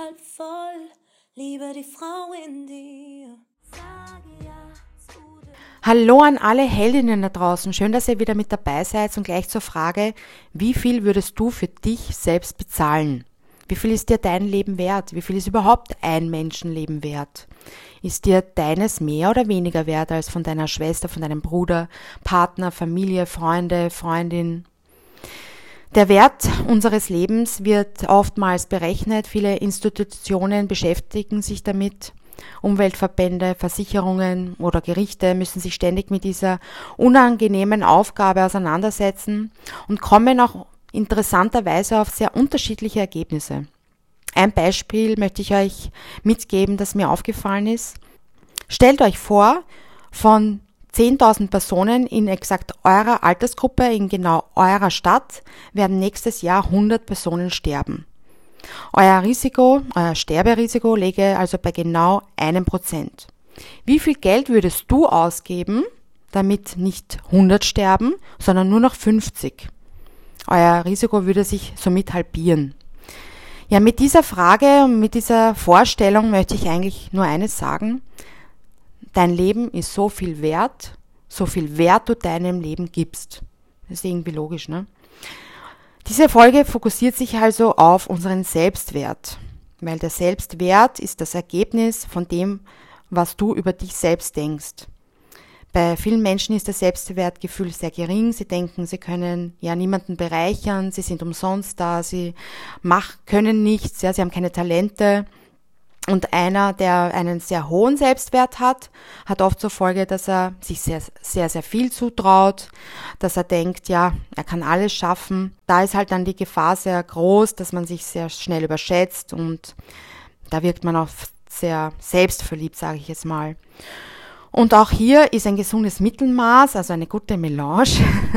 halb 0.00 0.20
voll, 0.20 0.90
liebe 1.34 1.72
die 1.74 1.84
Frau 1.84 2.32
in 2.46 2.66
dir. 2.66 3.36
Hallo 5.82 6.20
an 6.20 6.38
alle 6.38 6.62
Heldinnen 6.62 7.22
da 7.22 7.28
draußen. 7.28 7.72
Schön, 7.72 7.92
dass 7.92 8.08
ihr 8.08 8.20
wieder 8.20 8.34
mit 8.34 8.52
dabei 8.52 8.84
seid 8.84 9.16
und 9.16 9.24
gleich 9.24 9.48
zur 9.48 9.60
Frage, 9.60 10.14
wie 10.52 10.74
viel 10.74 11.04
würdest 11.04 11.38
du 11.38 11.50
für 11.50 11.68
dich 11.68 12.16
selbst 12.16 12.58
bezahlen? 12.58 13.24
Wie 13.68 13.76
viel 13.76 13.92
ist 13.92 14.08
dir 14.08 14.18
dein 14.18 14.46
Leben 14.46 14.78
wert? 14.78 15.14
Wie 15.14 15.22
viel 15.22 15.36
ist 15.36 15.46
überhaupt 15.46 15.96
ein 16.02 16.28
Menschenleben 16.28 17.02
wert? 17.02 17.46
Ist 18.02 18.24
dir 18.24 18.42
deines 18.42 19.00
mehr 19.00 19.30
oder 19.30 19.48
weniger 19.48 19.86
wert 19.86 20.12
als 20.12 20.28
von 20.28 20.42
deiner 20.42 20.68
Schwester, 20.68 21.08
von 21.08 21.22
deinem 21.22 21.40
Bruder, 21.40 21.88
Partner, 22.24 22.70
Familie, 22.70 23.26
Freunde, 23.26 23.90
Freundin? 23.90 24.64
Der 25.94 26.08
Wert 26.08 26.48
unseres 26.68 27.08
Lebens 27.08 27.64
wird 27.64 28.08
oftmals 28.08 28.66
berechnet. 28.66 29.26
Viele 29.26 29.56
Institutionen 29.56 30.68
beschäftigen 30.68 31.42
sich 31.42 31.64
damit. 31.64 32.12
Umweltverbände, 32.62 33.56
Versicherungen 33.56 34.54
oder 34.58 34.80
Gerichte 34.80 35.34
müssen 35.34 35.60
sich 35.60 35.74
ständig 35.74 36.10
mit 36.10 36.22
dieser 36.22 36.60
unangenehmen 36.96 37.82
Aufgabe 37.82 38.44
auseinandersetzen 38.44 39.50
und 39.88 40.00
kommen 40.00 40.38
auch 40.38 40.66
interessanterweise 40.92 42.00
auf 42.00 42.08
sehr 42.10 42.36
unterschiedliche 42.36 43.00
Ergebnisse. 43.00 43.66
Ein 44.34 44.52
Beispiel 44.52 45.18
möchte 45.18 45.42
ich 45.42 45.52
euch 45.52 45.90
mitgeben, 46.22 46.76
das 46.76 46.94
mir 46.94 47.10
aufgefallen 47.10 47.66
ist. 47.66 47.96
Stellt 48.68 49.02
euch 49.02 49.18
vor, 49.18 49.64
von 50.12 50.60
10.000 50.94 51.48
Personen 51.48 52.06
in 52.06 52.28
exakt 52.28 52.74
eurer 52.84 53.22
Altersgruppe, 53.22 53.84
in 53.84 54.08
genau 54.08 54.44
eurer 54.54 54.90
Stadt, 54.90 55.42
werden 55.72 55.98
nächstes 55.98 56.42
Jahr 56.42 56.64
100 56.64 57.06
Personen 57.06 57.50
sterben. 57.50 58.06
Euer 58.92 59.22
Risiko, 59.22 59.82
euer 59.94 60.14
Sterberisiko 60.14 60.96
läge 60.96 61.38
also 61.38 61.58
bei 61.58 61.70
genau 61.70 62.22
einem 62.36 62.64
Prozent. 62.64 63.28
Wie 63.84 63.98
viel 63.98 64.14
Geld 64.14 64.48
würdest 64.48 64.84
du 64.88 65.06
ausgeben, 65.06 65.84
damit 66.32 66.76
nicht 66.76 67.18
100 67.26 67.64
sterben, 67.64 68.14
sondern 68.38 68.68
nur 68.68 68.80
noch 68.80 68.94
50? 68.94 69.68
Euer 70.46 70.84
Risiko 70.84 71.26
würde 71.26 71.44
sich 71.44 71.72
somit 71.76 72.12
halbieren. 72.12 72.74
Ja, 73.68 73.78
mit 73.78 74.00
dieser 74.00 74.24
Frage 74.24 74.84
und 74.84 74.98
mit 74.98 75.14
dieser 75.14 75.54
Vorstellung 75.54 76.30
möchte 76.30 76.56
ich 76.56 76.68
eigentlich 76.68 77.12
nur 77.12 77.24
eines 77.24 77.56
sagen. 77.56 78.02
Dein 79.12 79.30
Leben 79.30 79.70
ist 79.70 79.92
so 79.92 80.08
viel 80.08 80.40
wert, 80.40 80.92
so 81.28 81.46
viel 81.46 81.76
Wert 81.78 82.08
du 82.08 82.14
deinem 82.14 82.60
Leben 82.60 82.90
gibst. 82.92 83.42
Das 83.88 83.98
ist 83.98 84.04
irgendwie 84.04 84.30
logisch, 84.30 84.68
ne? 84.68 84.86
Diese 86.06 86.28
Folge 86.28 86.64
fokussiert 86.64 87.16
sich 87.16 87.36
also 87.36 87.76
auf 87.76 88.06
unseren 88.06 88.42
Selbstwert, 88.44 89.38
weil 89.80 89.98
der 89.98 90.10
Selbstwert 90.10 90.98
ist 90.98 91.20
das 91.20 91.34
Ergebnis 91.34 92.04
von 92.04 92.26
dem, 92.26 92.60
was 93.10 93.36
du 93.36 93.54
über 93.54 93.72
dich 93.72 93.94
selbst 93.94 94.36
denkst. 94.36 94.86
Bei 95.72 95.96
vielen 95.96 96.22
Menschen 96.22 96.56
ist 96.56 96.66
das 96.66 96.80
Selbstwertgefühl 96.80 97.72
sehr 97.72 97.92
gering. 97.92 98.32
Sie 98.32 98.44
denken, 98.44 98.86
sie 98.86 98.98
können 98.98 99.56
ja 99.60 99.76
niemanden 99.76 100.16
bereichern, 100.16 100.90
sie 100.90 101.02
sind 101.02 101.22
umsonst 101.22 101.78
da, 101.78 102.02
sie 102.02 102.34
mach, 102.82 103.18
können 103.24 103.62
nichts, 103.62 104.02
ja, 104.02 104.12
sie 104.12 104.20
haben 104.20 104.32
keine 104.32 104.50
Talente. 104.50 105.26
Und 106.08 106.32
einer, 106.32 106.72
der 106.72 107.14
einen 107.14 107.40
sehr 107.40 107.68
hohen 107.68 107.96
Selbstwert 107.96 108.58
hat, 108.58 108.90
hat 109.26 109.42
oft 109.42 109.60
zur 109.60 109.70
Folge, 109.70 110.06
dass 110.06 110.28
er 110.28 110.54
sich 110.60 110.80
sehr, 110.80 111.02
sehr, 111.20 111.48
sehr 111.48 111.62
viel 111.62 111.92
zutraut, 111.92 112.68
dass 113.18 113.36
er 113.36 113.44
denkt, 113.44 113.88
ja, 113.88 114.14
er 114.34 114.44
kann 114.44 114.62
alles 114.62 114.92
schaffen. 114.92 115.54
Da 115.66 115.82
ist 115.82 115.94
halt 115.94 116.10
dann 116.10 116.24
die 116.24 116.34
Gefahr 116.34 116.74
sehr 116.76 117.02
groß, 117.02 117.54
dass 117.54 117.72
man 117.72 117.86
sich 117.86 118.04
sehr 118.04 118.28
schnell 118.30 118.64
überschätzt 118.64 119.32
und 119.34 119.76
da 120.48 120.62
wirkt 120.62 120.84
man 120.84 120.96
auch 120.96 121.08
sehr 121.48 121.92
selbstverliebt, 122.00 122.76
sage 122.76 122.96
ich 122.96 123.08
jetzt 123.08 123.26
mal. 123.26 123.56
Und 124.50 124.74
auch 124.74 124.90
hier 124.90 125.32
ist 125.32 125.46
ein 125.46 125.56
gesundes 125.56 126.00
Mittelmaß, 126.00 126.76
also 126.76 126.92
eine 126.92 127.06
gute 127.06 127.36
Melange, 127.36 127.90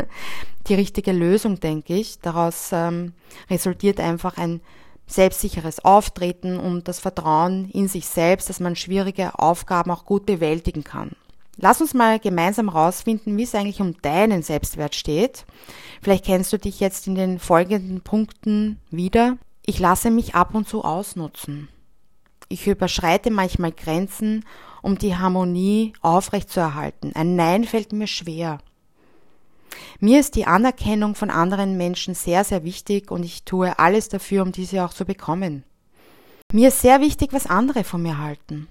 die 0.67 0.75
richtige 0.75 1.11
Lösung, 1.11 1.59
denke 1.59 1.95
ich. 1.95 2.19
Daraus 2.19 2.69
ähm, 2.71 3.13
resultiert 3.49 3.99
einfach 3.99 4.37
ein 4.37 4.61
selbstsicheres 5.15 5.83
Auftreten 5.83 6.59
und 6.59 6.87
das 6.87 6.99
Vertrauen 6.99 7.69
in 7.69 7.87
sich 7.87 8.07
selbst, 8.07 8.49
dass 8.49 8.59
man 8.59 8.75
schwierige 8.75 9.39
Aufgaben 9.39 9.91
auch 9.91 10.05
gut 10.05 10.25
bewältigen 10.25 10.83
kann. 10.83 11.11
Lass 11.57 11.81
uns 11.81 11.93
mal 11.93 12.19
gemeinsam 12.19 12.67
rausfinden, 12.67 13.37
wie 13.37 13.43
es 13.43 13.53
eigentlich 13.53 13.79
um 13.79 14.01
deinen 14.01 14.41
Selbstwert 14.41 14.95
steht. 14.95 15.45
Vielleicht 16.01 16.25
kennst 16.25 16.51
du 16.51 16.57
dich 16.57 16.79
jetzt 16.79 17.07
in 17.07 17.15
den 17.15 17.39
folgenden 17.39 18.01
Punkten 18.01 18.79
wieder. 18.89 19.37
Ich 19.65 19.79
lasse 19.79 20.09
mich 20.09 20.35
ab 20.35 20.55
und 20.55 20.67
zu 20.67 20.83
ausnutzen. 20.83 21.69
Ich 22.49 22.67
überschreite 22.67 23.31
manchmal 23.31 23.71
Grenzen 23.71 24.45
um 24.81 24.97
die 24.97 25.15
Harmonie 25.15 25.93
aufrechtzuerhalten. 26.01 27.15
Ein 27.15 27.35
Nein 27.35 27.63
fällt 27.63 27.93
mir 27.93 28.07
schwer. 28.07 28.59
Mir 29.99 30.19
ist 30.19 30.35
die 30.35 30.45
Anerkennung 30.45 31.15
von 31.15 31.29
anderen 31.29 31.77
Menschen 31.77 32.15
sehr, 32.15 32.43
sehr 32.43 32.63
wichtig 32.63 33.11
und 33.11 33.23
ich 33.23 33.43
tue 33.43 33.77
alles 33.79 34.09
dafür, 34.09 34.43
um 34.43 34.51
diese 34.51 34.83
auch 34.83 34.93
zu 34.93 35.05
bekommen. 35.05 35.63
Mir 36.51 36.67
ist 36.67 36.81
sehr 36.81 37.01
wichtig, 37.01 37.33
was 37.33 37.47
andere 37.47 37.83
von 37.83 38.01
mir 38.01 38.17
halten. 38.19 38.67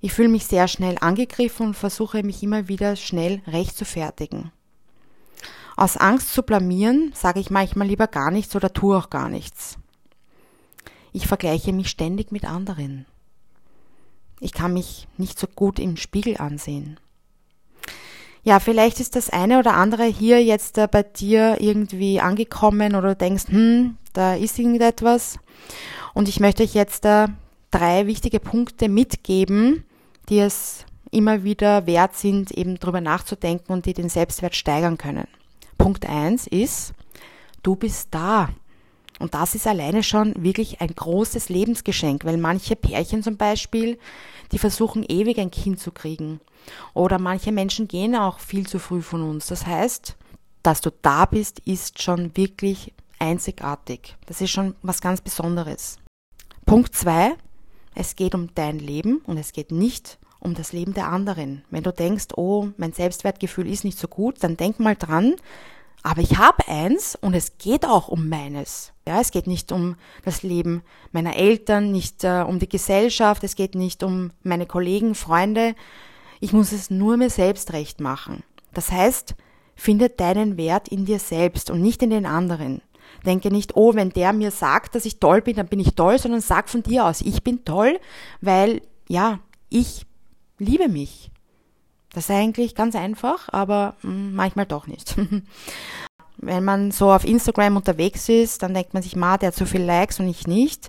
Ich 0.00 0.12
fühle 0.12 0.28
mich 0.28 0.46
sehr 0.46 0.68
schnell 0.68 0.96
angegriffen 1.00 1.68
und 1.68 1.74
versuche 1.74 2.22
mich 2.22 2.42
immer 2.42 2.68
wieder 2.68 2.94
schnell 2.94 3.42
recht 3.46 3.76
zu 3.76 3.84
fertigen. 3.84 4.52
Aus 5.76 5.96
Angst 5.96 6.32
zu 6.32 6.42
blamieren, 6.42 7.12
sage 7.14 7.40
ich 7.40 7.50
manchmal 7.50 7.86
lieber 7.86 8.06
gar 8.06 8.30
nichts 8.30 8.54
oder 8.54 8.72
tue 8.72 8.96
auch 8.96 9.10
gar 9.10 9.28
nichts. 9.28 9.78
Ich 11.12 11.26
vergleiche 11.26 11.72
mich 11.72 11.88
ständig 11.88 12.32
mit 12.32 12.44
anderen. 12.44 13.06
Ich 14.40 14.52
kann 14.52 14.72
mich 14.72 15.08
nicht 15.16 15.38
so 15.38 15.46
gut 15.46 15.78
im 15.78 15.96
Spiegel 15.96 16.36
ansehen. 16.36 17.00
Ja, 18.42 18.60
vielleicht 18.60 19.00
ist 19.00 19.16
das 19.16 19.30
eine 19.30 19.58
oder 19.58 19.74
andere 19.74 20.04
hier 20.04 20.42
jetzt 20.42 20.78
äh, 20.78 20.88
bei 20.90 21.02
dir 21.02 21.56
irgendwie 21.60 22.20
angekommen 22.20 22.94
oder 22.94 23.08
du 23.08 23.16
denkst, 23.16 23.48
hm, 23.48 23.96
da 24.12 24.34
ist 24.34 24.58
irgendetwas. 24.58 25.38
Und 26.14 26.28
ich 26.28 26.40
möchte 26.40 26.62
euch 26.62 26.74
jetzt 26.74 27.04
äh, 27.04 27.28
drei 27.70 28.06
wichtige 28.06 28.40
Punkte 28.40 28.88
mitgeben, 28.88 29.84
die 30.28 30.40
es 30.40 30.84
immer 31.10 31.42
wieder 31.42 31.86
wert 31.86 32.16
sind, 32.16 32.50
eben 32.50 32.78
drüber 32.78 33.00
nachzudenken 33.00 33.72
und 33.72 33.86
die 33.86 33.94
den 33.94 34.08
Selbstwert 34.08 34.54
steigern 34.54 34.98
können. 34.98 35.26
Punkt 35.78 36.06
eins 36.06 36.46
ist, 36.46 36.92
du 37.62 37.76
bist 37.76 38.08
da. 38.10 38.48
Und 39.18 39.34
das 39.34 39.54
ist 39.54 39.66
alleine 39.66 40.02
schon 40.02 40.34
wirklich 40.42 40.80
ein 40.80 40.94
großes 40.94 41.48
Lebensgeschenk, 41.48 42.24
weil 42.24 42.36
manche 42.36 42.76
Pärchen 42.76 43.22
zum 43.22 43.36
Beispiel, 43.36 43.98
die 44.52 44.58
versuchen 44.58 45.04
ewig 45.06 45.38
ein 45.38 45.50
Kind 45.50 45.80
zu 45.80 45.90
kriegen. 45.92 46.40
Oder 46.94 47.18
manche 47.18 47.52
Menschen 47.52 47.88
gehen 47.88 48.14
auch 48.14 48.38
viel 48.38 48.66
zu 48.66 48.78
früh 48.78 49.02
von 49.02 49.22
uns. 49.22 49.46
Das 49.46 49.66
heißt, 49.66 50.16
dass 50.62 50.80
du 50.80 50.90
da 51.02 51.24
bist, 51.24 51.60
ist 51.60 52.02
schon 52.02 52.36
wirklich 52.36 52.92
einzigartig. 53.18 54.16
Das 54.26 54.40
ist 54.40 54.50
schon 54.50 54.74
was 54.82 55.00
ganz 55.00 55.20
Besonderes. 55.20 55.98
Punkt 56.66 56.94
zwei: 56.94 57.34
Es 57.94 58.16
geht 58.16 58.34
um 58.34 58.54
dein 58.54 58.78
Leben 58.78 59.18
und 59.24 59.38
es 59.38 59.52
geht 59.52 59.72
nicht 59.72 60.18
um 60.40 60.54
das 60.54 60.72
Leben 60.72 60.94
der 60.94 61.08
anderen. 61.08 61.64
Wenn 61.70 61.82
du 61.82 61.92
denkst, 61.92 62.26
oh, 62.36 62.68
mein 62.76 62.92
Selbstwertgefühl 62.92 63.68
ist 63.68 63.84
nicht 63.84 63.98
so 63.98 64.06
gut, 64.08 64.36
dann 64.40 64.56
denk 64.56 64.78
mal 64.78 64.94
dran, 64.94 65.34
aber 66.02 66.20
ich 66.22 66.38
habe 66.38 66.66
eins 66.68 67.16
und 67.20 67.34
es 67.34 67.58
geht 67.58 67.84
auch 67.84 68.08
um 68.08 68.28
meines. 68.28 68.92
Ja, 69.06 69.20
es 69.20 69.30
geht 69.30 69.46
nicht 69.46 69.72
um 69.72 69.96
das 70.24 70.42
Leben 70.42 70.82
meiner 71.12 71.36
Eltern, 71.36 71.90
nicht 71.90 72.24
äh, 72.24 72.44
um 72.46 72.58
die 72.58 72.68
Gesellschaft, 72.68 73.42
es 73.44 73.56
geht 73.56 73.74
nicht 73.74 74.02
um 74.02 74.30
meine 74.42 74.66
Kollegen, 74.66 75.14
Freunde. 75.14 75.74
Ich 76.40 76.52
muss 76.52 76.72
es 76.72 76.90
nur 76.90 77.16
mir 77.16 77.30
selbst 77.30 77.72
recht 77.72 78.00
machen. 78.00 78.42
Das 78.72 78.92
heißt, 78.92 79.34
finde 79.74 80.10
deinen 80.10 80.56
Wert 80.56 80.88
in 80.88 81.04
dir 81.04 81.18
selbst 81.18 81.70
und 81.70 81.80
nicht 81.80 82.02
in 82.02 82.10
den 82.10 82.26
anderen. 82.26 82.82
Denke 83.24 83.50
nicht, 83.50 83.76
oh, 83.76 83.94
wenn 83.94 84.10
der 84.10 84.32
mir 84.32 84.50
sagt, 84.50 84.94
dass 84.94 85.04
ich 85.04 85.18
toll 85.18 85.42
bin, 85.42 85.56
dann 85.56 85.68
bin 85.68 85.80
ich 85.80 85.94
toll, 85.94 86.18
sondern 86.18 86.40
sag 86.40 86.68
von 86.68 86.82
dir 86.82 87.06
aus, 87.06 87.20
ich 87.20 87.42
bin 87.42 87.64
toll, 87.64 87.98
weil, 88.40 88.82
ja, 89.08 89.40
ich 89.68 90.04
liebe 90.58 90.88
mich. 90.88 91.30
Das 92.12 92.24
ist 92.24 92.30
eigentlich 92.30 92.74
ganz 92.74 92.94
einfach, 92.94 93.48
aber 93.52 93.94
hm, 94.00 94.34
manchmal 94.34 94.66
doch 94.66 94.86
nicht. 94.86 95.14
Wenn 96.36 96.64
man 96.64 96.92
so 96.92 97.10
auf 97.10 97.24
Instagram 97.24 97.76
unterwegs 97.76 98.28
ist, 98.28 98.62
dann 98.62 98.74
denkt 98.74 98.94
man 98.94 99.02
sich, 99.02 99.16
ma, 99.16 99.36
der 99.38 99.48
hat 99.48 99.56
so 99.56 99.66
viele 99.66 99.84
Likes 99.84 100.20
und 100.20 100.28
ich 100.28 100.46
nicht. 100.46 100.88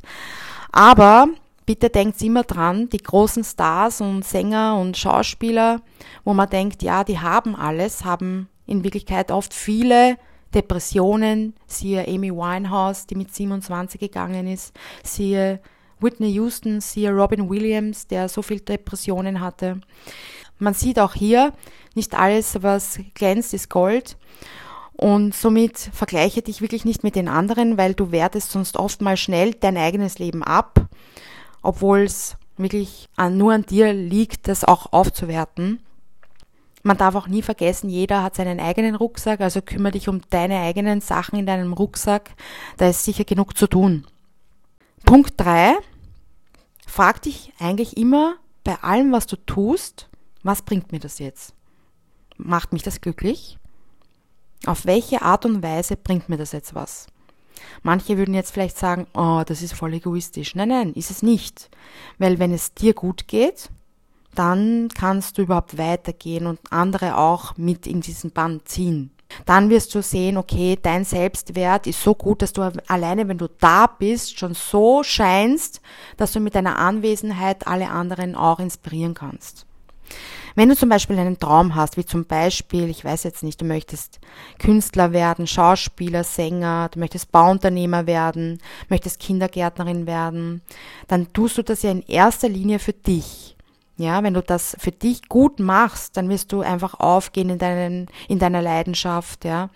Aber 0.72 1.28
bitte 1.66 1.90
denkt 1.90 2.22
immer 2.22 2.44
dran, 2.44 2.90
die 2.90 2.98
großen 2.98 3.44
Stars 3.44 4.02
und 4.02 4.24
Sänger 4.24 4.78
und 4.80 4.98
Schauspieler, 4.98 5.82
wo 6.24 6.34
man 6.34 6.50
denkt, 6.50 6.84
ja, 6.84 7.04
die 7.04 7.20
haben 7.20 7.56
alles, 7.56 8.06
haben 8.06 8.48
in 8.66 8.84
Wirklichkeit 8.84 9.32
oft 9.32 9.54
viele 9.54 10.18
Depressionen, 10.54 11.54
siehe 11.68 12.08
Amy 12.08 12.32
Winehouse, 12.32 13.06
die 13.06 13.16
mit 13.16 13.34
27 13.34 14.00
gegangen 14.00 14.48
ist, 14.48 14.74
siehe 15.04 15.60
Whitney 16.00 16.30
Houston, 16.32 16.82
siehe 16.82 17.12
Robin 17.12 17.50
Williams, 17.50 18.08
der 18.08 18.30
so 18.30 18.42
viele 18.42 18.62
Depressionen 18.62 19.40
hatte. 19.40 19.82
Man 20.60 20.74
sieht 20.74 21.00
auch 21.00 21.14
hier, 21.14 21.54
nicht 21.96 22.14
alles, 22.14 22.62
was 22.62 23.00
glänzt, 23.16 23.54
ist 23.54 23.70
Gold. 23.70 24.18
Und 24.92 25.34
somit 25.34 25.78
vergleiche 25.94 26.42
dich 26.42 26.62
wirklich 26.62 26.84
nicht 26.84 27.04
mit 27.04 27.16
den 27.16 27.30
anderen, 27.30 27.78
weil 27.78 27.94
du 27.94 28.12
wertest 28.12 28.52
sonst 28.52 28.76
oft 28.76 29.02
mal 29.02 29.16
schnell 29.16 29.54
dein 29.54 29.78
eigenes 29.78 30.20
Leben 30.20 30.44
ab, 30.44 30.88
obwohl 31.62 32.00
es 32.00 32.36
wirklich 32.58 33.08
nur 33.32 33.54
an 33.54 33.64
dir 33.64 33.94
liegt, 33.94 34.50
das 34.50 34.66
auch 34.66 34.92
aufzuwerten. 34.92 35.80
Man 36.84 36.98
darf 36.98 37.16
auch 37.16 37.28
nie 37.28 37.42
vergessen, 37.42 37.90
jeder 37.90 38.24
hat 38.24 38.36
seinen 38.36 38.60
eigenen 38.60 38.96
Rucksack, 38.96 39.40
also 39.40 39.62
kümmere 39.62 39.94
dich 39.94 40.10
um 40.10 40.22
deine 40.30 40.60
eigenen 40.60 41.00
Sachen 41.00 41.40
in 41.40 41.46
deinem 41.46 41.72
Rucksack. 41.72 42.32
Da 42.76 42.90
ist 42.90 43.06
sicher 43.06 43.24
genug 43.24 43.58
zu 43.58 43.68
tun. 43.68 44.06
Punkt 45.06 45.34
drei: 45.38 45.76
Frag 46.86 47.22
dich 47.22 47.54
eigentlich 47.60 47.96
immer 47.96 48.36
bei 48.66 48.76
allem, 48.82 49.14
was 49.14 49.28
du 49.28 49.38
tust, 49.38 50.09
was 50.44 50.62
bringt 50.62 50.92
mir 50.92 51.00
das 51.00 51.20
jetzt? 51.20 51.54
Macht 52.38 52.74
mich 52.74 52.84
das 52.84 53.02
glücklich? 53.02 53.58
Auf 54.66 54.86
welche 54.86 55.22
Art 55.22 55.46
und 55.46 55.64
Weise 55.64 55.96
bringt 55.96 56.30
mir 56.30 56.38
das 56.38 56.52
jetzt 56.52 56.76
was? 56.76 57.08
Manche 57.84 58.18
würden 58.18 58.34
jetzt 58.34 58.52
vielleicht 58.52 58.78
sagen, 58.78 59.08
oh, 59.14 59.44
das 59.46 59.62
ist 59.62 59.74
voll 59.74 59.94
egoistisch. 59.94 60.56
Nein, 60.56 60.70
nein, 60.70 60.94
ist 60.94 61.12
es 61.12 61.22
nicht. 61.22 61.70
Weil 62.18 62.40
wenn 62.40 62.54
es 62.54 62.74
dir 62.74 62.94
gut 62.94 63.28
geht, 63.28 63.70
dann 64.36 64.90
kannst 64.94 65.38
du 65.38 65.42
überhaupt 65.42 65.78
weitergehen 65.78 66.46
und 66.46 66.60
andere 66.70 67.18
auch 67.18 67.58
mit 67.58 67.88
in 67.88 68.02
diesen 68.02 68.32
Band 68.32 68.68
ziehen. 68.68 69.12
Dann 69.46 69.70
wirst 69.70 69.94
du 69.94 70.02
sehen, 70.02 70.38
okay, 70.38 70.78
dein 70.82 71.06
Selbstwert 71.06 71.86
ist 71.88 72.02
so 72.02 72.16
gut, 72.16 72.42
dass 72.42 72.54
du 72.54 72.62
alleine, 72.88 73.28
wenn 73.28 73.38
du 73.38 73.48
da 73.48 73.86
bist, 73.86 74.40
schon 74.40 74.56
so 74.56 75.04
scheinst, 75.04 75.82
dass 76.18 76.32
du 76.32 76.40
mit 76.40 76.56
deiner 76.56 76.78
Anwesenheit 76.78 77.68
alle 77.68 77.90
anderen 77.90 78.36
auch 78.36 78.60
inspirieren 78.60 79.14
kannst. 79.14 79.68
Wenn 80.56 80.70
du 80.70 80.76
zum 80.76 80.90
Beispiel 80.90 81.18
einen 81.18 81.40
Traum 81.40 81.76
hast, 81.76 81.98
wie 81.98 82.06
zum 82.06 82.26
Beispiel, 82.26 82.90
ich 82.90 83.06
weiß 83.06 83.24
jetzt 83.24 83.44
nicht, 83.44 83.62
du 83.62 83.66
möchtest 83.66 84.20
Künstler 84.58 85.14
werden, 85.14 85.48
Schauspieler, 85.48 86.24
Sänger, 86.24 86.90
du 86.92 87.00
möchtest 87.00 87.32
Bauunternehmer 87.32 88.08
werden, 88.08 88.60
möchtest 88.90 89.20
Kindergärtnerin 89.20 90.06
werden, 90.06 90.62
dann 91.08 91.32
tust 91.34 91.58
du 91.58 91.64
das 91.64 91.84
ja 91.84 91.92
in 91.92 92.02
erster 92.02 92.50
Linie 92.50 92.80
für 92.80 92.94
dich. 92.94 93.56
Ja, 94.00 94.24
wenn 94.24 94.34
du 94.34 94.42
das 94.42 94.78
für 94.80 94.94
dich 94.94 95.28
gut 95.28 95.60
machst, 95.60 96.16
dann 96.16 96.30
wirst 96.30 96.54
du 96.54 96.62
einfach 96.62 96.94
aufgehen 97.02 97.50
in, 97.50 97.58
deinen, 97.58 98.08
in 98.30 98.40
deiner 98.40 98.62
Leidenschaft, 98.62 99.44
ja. 99.44 99.70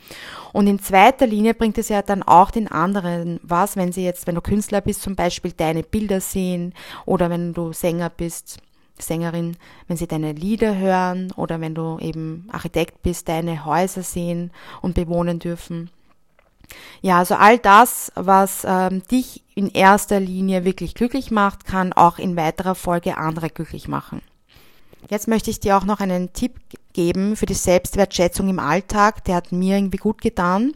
Und 0.53 0.67
in 0.67 0.79
zweiter 0.79 1.27
Linie 1.27 1.53
bringt 1.53 1.77
es 1.77 1.89
ja 1.89 2.01
dann 2.01 2.23
auch 2.23 2.49
den 2.49 2.69
anderen 2.69 3.41
was, 3.43 3.75
wenn 3.75 3.91
sie 3.91 4.05
jetzt, 4.05 4.25
wenn 4.25 4.35
du 4.35 4.41
Künstler 4.41 4.79
bist, 4.79 5.01
zum 5.01 5.17
Beispiel 5.17 5.51
deine 5.51 5.83
Bilder 5.83 6.21
sehen 6.21 6.73
oder 7.05 7.29
wenn 7.29 7.53
du 7.53 7.73
Sänger 7.73 8.09
bist, 8.09 8.59
Sängerin, 8.99 9.57
wenn 9.87 9.97
sie 9.97 10.07
deine 10.07 10.33
Lieder 10.33 10.77
hören 10.77 11.31
oder 11.35 11.59
wenn 11.61 11.75
du 11.75 11.97
eben 11.99 12.47
Architekt 12.51 13.01
bist, 13.01 13.27
deine 13.27 13.65
Häuser 13.65 14.03
sehen 14.03 14.51
und 14.81 14.95
bewohnen 14.95 15.39
dürfen. 15.39 15.89
Ja, 17.01 17.19
also 17.19 17.35
all 17.35 17.57
das, 17.57 18.11
was 18.15 18.65
ähm, 18.65 19.03
dich 19.11 19.43
in 19.55 19.69
erster 19.69 20.19
Linie 20.19 20.65
wirklich 20.65 20.95
glücklich 20.95 21.31
macht, 21.31 21.65
kann 21.65 21.93
auch 21.93 22.17
in 22.17 22.35
weiterer 22.35 22.75
Folge 22.75 23.17
andere 23.17 23.49
glücklich 23.49 23.87
machen. 23.87 24.21
Jetzt 25.09 25.27
möchte 25.27 25.49
ich 25.49 25.59
dir 25.59 25.77
auch 25.77 25.83
noch 25.83 25.99
einen 25.99 26.31
Tipp 26.33 26.55
geben 26.93 27.35
für 27.35 27.45
die 27.45 27.53
Selbstwertschätzung 27.53 28.47
im 28.49 28.59
Alltag. 28.59 29.25
Der 29.25 29.35
hat 29.35 29.51
mir 29.51 29.75
irgendwie 29.75 29.97
gut 29.97 30.21
getan. 30.21 30.73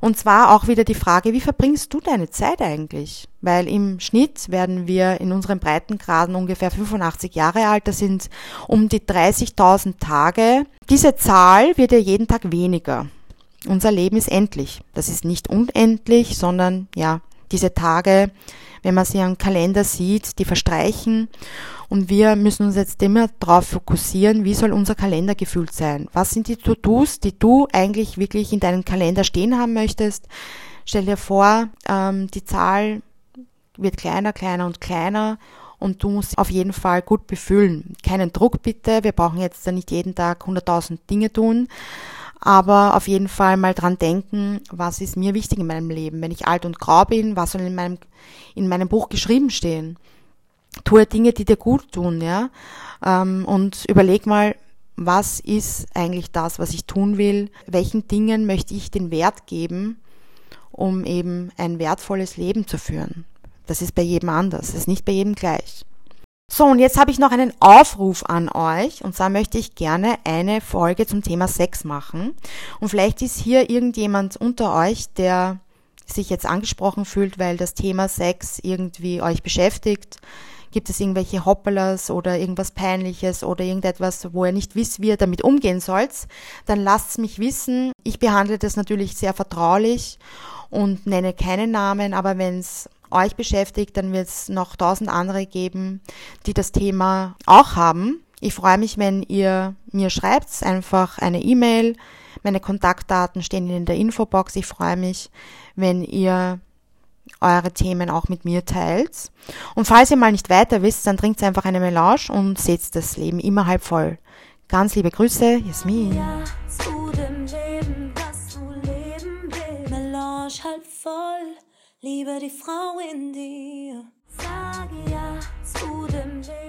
Und 0.00 0.16
zwar 0.16 0.54
auch 0.54 0.66
wieder 0.66 0.84
die 0.84 0.94
Frage, 0.94 1.32
wie 1.32 1.40
verbringst 1.40 1.92
du 1.92 2.00
deine 2.00 2.30
Zeit 2.30 2.62
eigentlich? 2.62 3.28
Weil 3.42 3.68
im 3.68 4.00
Schnitt 4.00 4.50
werden 4.50 4.86
wir 4.86 5.20
in 5.20 5.30
unseren 5.30 5.58
Breitengraden 5.58 6.34
ungefähr 6.34 6.70
85 6.70 7.34
Jahre 7.34 7.66
alt. 7.68 7.86
Das 7.86 7.98
sind 7.98 8.30
um 8.66 8.88
die 8.88 9.00
30.000 9.00 9.98
Tage. 10.00 10.64
Diese 10.88 11.16
Zahl 11.16 11.76
wird 11.76 11.92
ja 11.92 11.98
jeden 11.98 12.28
Tag 12.28 12.50
weniger. 12.50 13.06
Unser 13.66 13.92
Leben 13.92 14.16
ist 14.16 14.30
endlich. 14.30 14.80
Das 14.94 15.08
ist 15.08 15.24
nicht 15.24 15.48
unendlich, 15.48 16.38
sondern 16.38 16.88
ja, 16.96 17.20
diese 17.52 17.74
Tage, 17.74 18.30
wenn 18.82 18.94
man 18.94 19.04
sie 19.04 19.20
am 19.20 19.38
Kalender 19.38 19.84
sieht, 19.84 20.38
die 20.38 20.44
verstreichen. 20.44 21.28
Und 21.88 22.08
wir 22.08 22.36
müssen 22.36 22.66
uns 22.66 22.76
jetzt 22.76 23.02
immer 23.02 23.28
darauf 23.40 23.66
fokussieren, 23.68 24.44
wie 24.44 24.54
soll 24.54 24.72
unser 24.72 24.94
Kalender 24.94 25.34
gefüllt 25.34 25.72
sein? 25.72 26.08
Was 26.12 26.30
sind 26.30 26.48
die 26.48 26.56
To-Dos, 26.56 27.20
die 27.20 27.38
du 27.38 27.66
eigentlich 27.72 28.16
wirklich 28.16 28.52
in 28.52 28.60
deinem 28.60 28.84
Kalender 28.84 29.24
stehen 29.24 29.58
haben 29.58 29.72
möchtest? 29.72 30.28
Stell 30.84 31.04
dir 31.04 31.16
vor, 31.16 31.68
ähm, 31.88 32.30
die 32.30 32.44
Zahl 32.44 33.02
wird 33.76 33.96
kleiner, 33.96 34.32
kleiner 34.32 34.66
und 34.66 34.80
kleiner 34.80 35.38
und 35.78 36.02
du 36.02 36.10
musst 36.10 36.38
auf 36.38 36.50
jeden 36.50 36.72
Fall 36.72 37.02
gut 37.02 37.26
befüllen. 37.26 37.94
Keinen 38.04 38.32
Druck 38.32 38.62
bitte, 38.62 39.02
wir 39.02 39.12
brauchen 39.12 39.40
jetzt 39.40 39.66
nicht 39.66 39.90
jeden 39.90 40.14
Tag 40.14 40.44
100.000 40.46 40.98
Dinge 41.08 41.32
tun, 41.32 41.68
aber 42.40 42.96
auf 42.96 43.06
jeden 43.06 43.28
Fall 43.28 43.56
mal 43.56 43.74
dran 43.74 43.98
denken, 43.98 44.60
was 44.70 45.00
ist 45.00 45.16
mir 45.16 45.34
wichtig 45.34 45.58
in 45.58 45.66
meinem 45.66 45.90
Leben. 45.90 46.22
Wenn 46.22 46.30
ich 46.30 46.46
alt 46.46 46.64
und 46.64 46.78
grau 46.78 47.04
bin, 47.04 47.36
was 47.36 47.52
soll 47.52 47.60
in 47.62 47.74
meinem, 47.74 47.98
in 48.54 48.68
meinem 48.68 48.88
Buch 48.88 49.08
geschrieben 49.08 49.50
stehen? 49.50 49.98
Tue 50.84 51.04
Dinge, 51.04 51.32
die 51.32 51.44
dir 51.44 51.56
gut 51.56 51.92
tun, 51.92 52.20
ja. 52.20 52.48
Ähm, 53.04 53.44
und 53.44 53.84
überleg 53.88 54.26
mal, 54.26 54.56
was 54.96 55.40
ist 55.40 55.86
eigentlich 55.94 56.30
das, 56.30 56.58
was 56.58 56.72
ich 56.72 56.84
tun 56.84 57.18
will? 57.18 57.50
Welchen 57.66 58.06
Dingen 58.08 58.46
möchte 58.46 58.74
ich 58.74 58.90
den 58.90 59.10
Wert 59.10 59.46
geben, 59.46 59.98
um 60.70 61.04
eben 61.04 61.50
ein 61.56 61.78
wertvolles 61.78 62.36
Leben 62.36 62.66
zu 62.66 62.78
führen? 62.78 63.24
Das 63.66 63.82
ist 63.82 63.94
bei 63.94 64.02
jedem 64.02 64.28
anders, 64.30 64.68
das 64.68 64.74
ist 64.74 64.88
nicht 64.88 65.04
bei 65.04 65.12
jedem 65.12 65.34
gleich. 65.34 65.84
So, 66.52 66.64
und 66.64 66.80
jetzt 66.80 66.98
habe 66.98 67.12
ich 67.12 67.20
noch 67.20 67.30
einen 67.30 67.52
Aufruf 67.60 68.24
an 68.24 68.48
euch. 68.48 69.04
Und 69.04 69.14
zwar 69.14 69.30
möchte 69.30 69.56
ich 69.56 69.76
gerne 69.76 70.16
eine 70.24 70.60
Folge 70.60 71.06
zum 71.06 71.22
Thema 71.22 71.46
Sex 71.46 71.84
machen. 71.84 72.34
Und 72.80 72.88
vielleicht 72.88 73.22
ist 73.22 73.38
hier 73.38 73.70
irgendjemand 73.70 74.36
unter 74.36 74.74
euch, 74.74 75.06
der 75.14 75.60
sich 76.06 76.28
jetzt 76.28 76.46
angesprochen 76.46 77.04
fühlt, 77.04 77.38
weil 77.38 77.56
das 77.56 77.74
Thema 77.74 78.08
Sex 78.08 78.58
irgendwie 78.64 79.22
euch 79.22 79.44
beschäftigt. 79.44 80.16
Gibt 80.72 80.90
es 80.90 80.98
irgendwelche 80.98 81.44
Hoppelas 81.44 82.10
oder 82.10 82.36
irgendwas 82.36 82.72
Peinliches 82.72 83.44
oder 83.44 83.64
irgendetwas, 83.64 84.32
wo 84.32 84.44
ihr 84.44 84.52
nicht 84.52 84.74
wisst, 84.74 85.00
wie 85.00 85.08
ihr 85.08 85.16
damit 85.16 85.42
umgehen 85.42 85.80
sollt, 85.80 86.10
dann 86.66 86.82
lasst 86.82 87.10
es 87.10 87.18
mich 87.18 87.38
wissen. 87.38 87.92
Ich 88.02 88.18
behandle 88.18 88.58
das 88.58 88.76
natürlich 88.76 89.16
sehr 89.16 89.34
vertraulich 89.34 90.18
und 90.68 91.06
nenne 91.06 91.32
keinen 91.32 91.70
Namen, 91.70 92.12
aber 92.12 92.38
wenn 92.38 92.58
es 92.58 92.88
euch 93.10 93.36
beschäftigt, 93.36 93.96
dann 93.96 94.12
wird 94.12 94.28
es 94.28 94.48
noch 94.48 94.76
tausend 94.76 95.10
andere 95.10 95.46
geben, 95.46 96.00
die 96.46 96.54
das 96.54 96.72
Thema 96.72 97.36
auch 97.46 97.76
haben. 97.76 98.22
Ich 98.40 98.54
freue 98.54 98.78
mich, 98.78 98.96
wenn 98.96 99.22
ihr 99.22 99.74
mir 99.92 100.10
schreibt, 100.10 100.62
einfach 100.62 101.18
eine 101.18 101.42
E-Mail. 101.42 101.96
Meine 102.42 102.60
Kontaktdaten 102.60 103.42
stehen 103.42 103.68
in 103.68 103.84
der 103.84 103.96
Infobox. 103.96 104.56
Ich 104.56 104.66
freue 104.66 104.96
mich, 104.96 105.30
wenn 105.76 106.02
ihr 106.02 106.58
eure 107.40 107.72
Themen 107.72 108.10
auch 108.10 108.28
mit 108.28 108.44
mir 108.44 108.64
teilt. 108.64 109.30
Und 109.74 109.86
falls 109.86 110.10
ihr 110.10 110.16
mal 110.16 110.32
nicht 110.32 110.50
weiter 110.50 110.82
wisst, 110.82 111.06
dann 111.06 111.16
trinkt 111.16 111.42
einfach 111.42 111.64
eine 111.64 111.80
Melange 111.80 112.28
und 112.30 112.58
seht 112.58 112.94
das 112.94 113.16
Leben 113.16 113.40
immer 113.40 113.66
halb 113.66 113.82
voll. 113.82 114.18
Ganz 114.68 114.94
liebe 114.94 115.10
Grüße, 115.10 115.58
Jasmin. 115.58 116.14
Ja, 116.14 116.42
zu 116.68 117.10
dem 117.10 117.46
Leben, 117.46 118.12
das 118.14 118.54
du 118.54 118.70
leben 118.70 119.42
willst. 119.42 119.90
Melange 119.90 120.52
halb 120.64 120.86
voll. 120.86 121.69
Liebe 122.02 122.38
die 122.40 122.48
Frau 122.48 122.98
in 123.12 123.30
dir. 123.30 124.10
Sage 124.26 124.96
ja 125.10 125.38
zu 125.62 126.06
dem 126.06 126.40
Leben. 126.40 126.59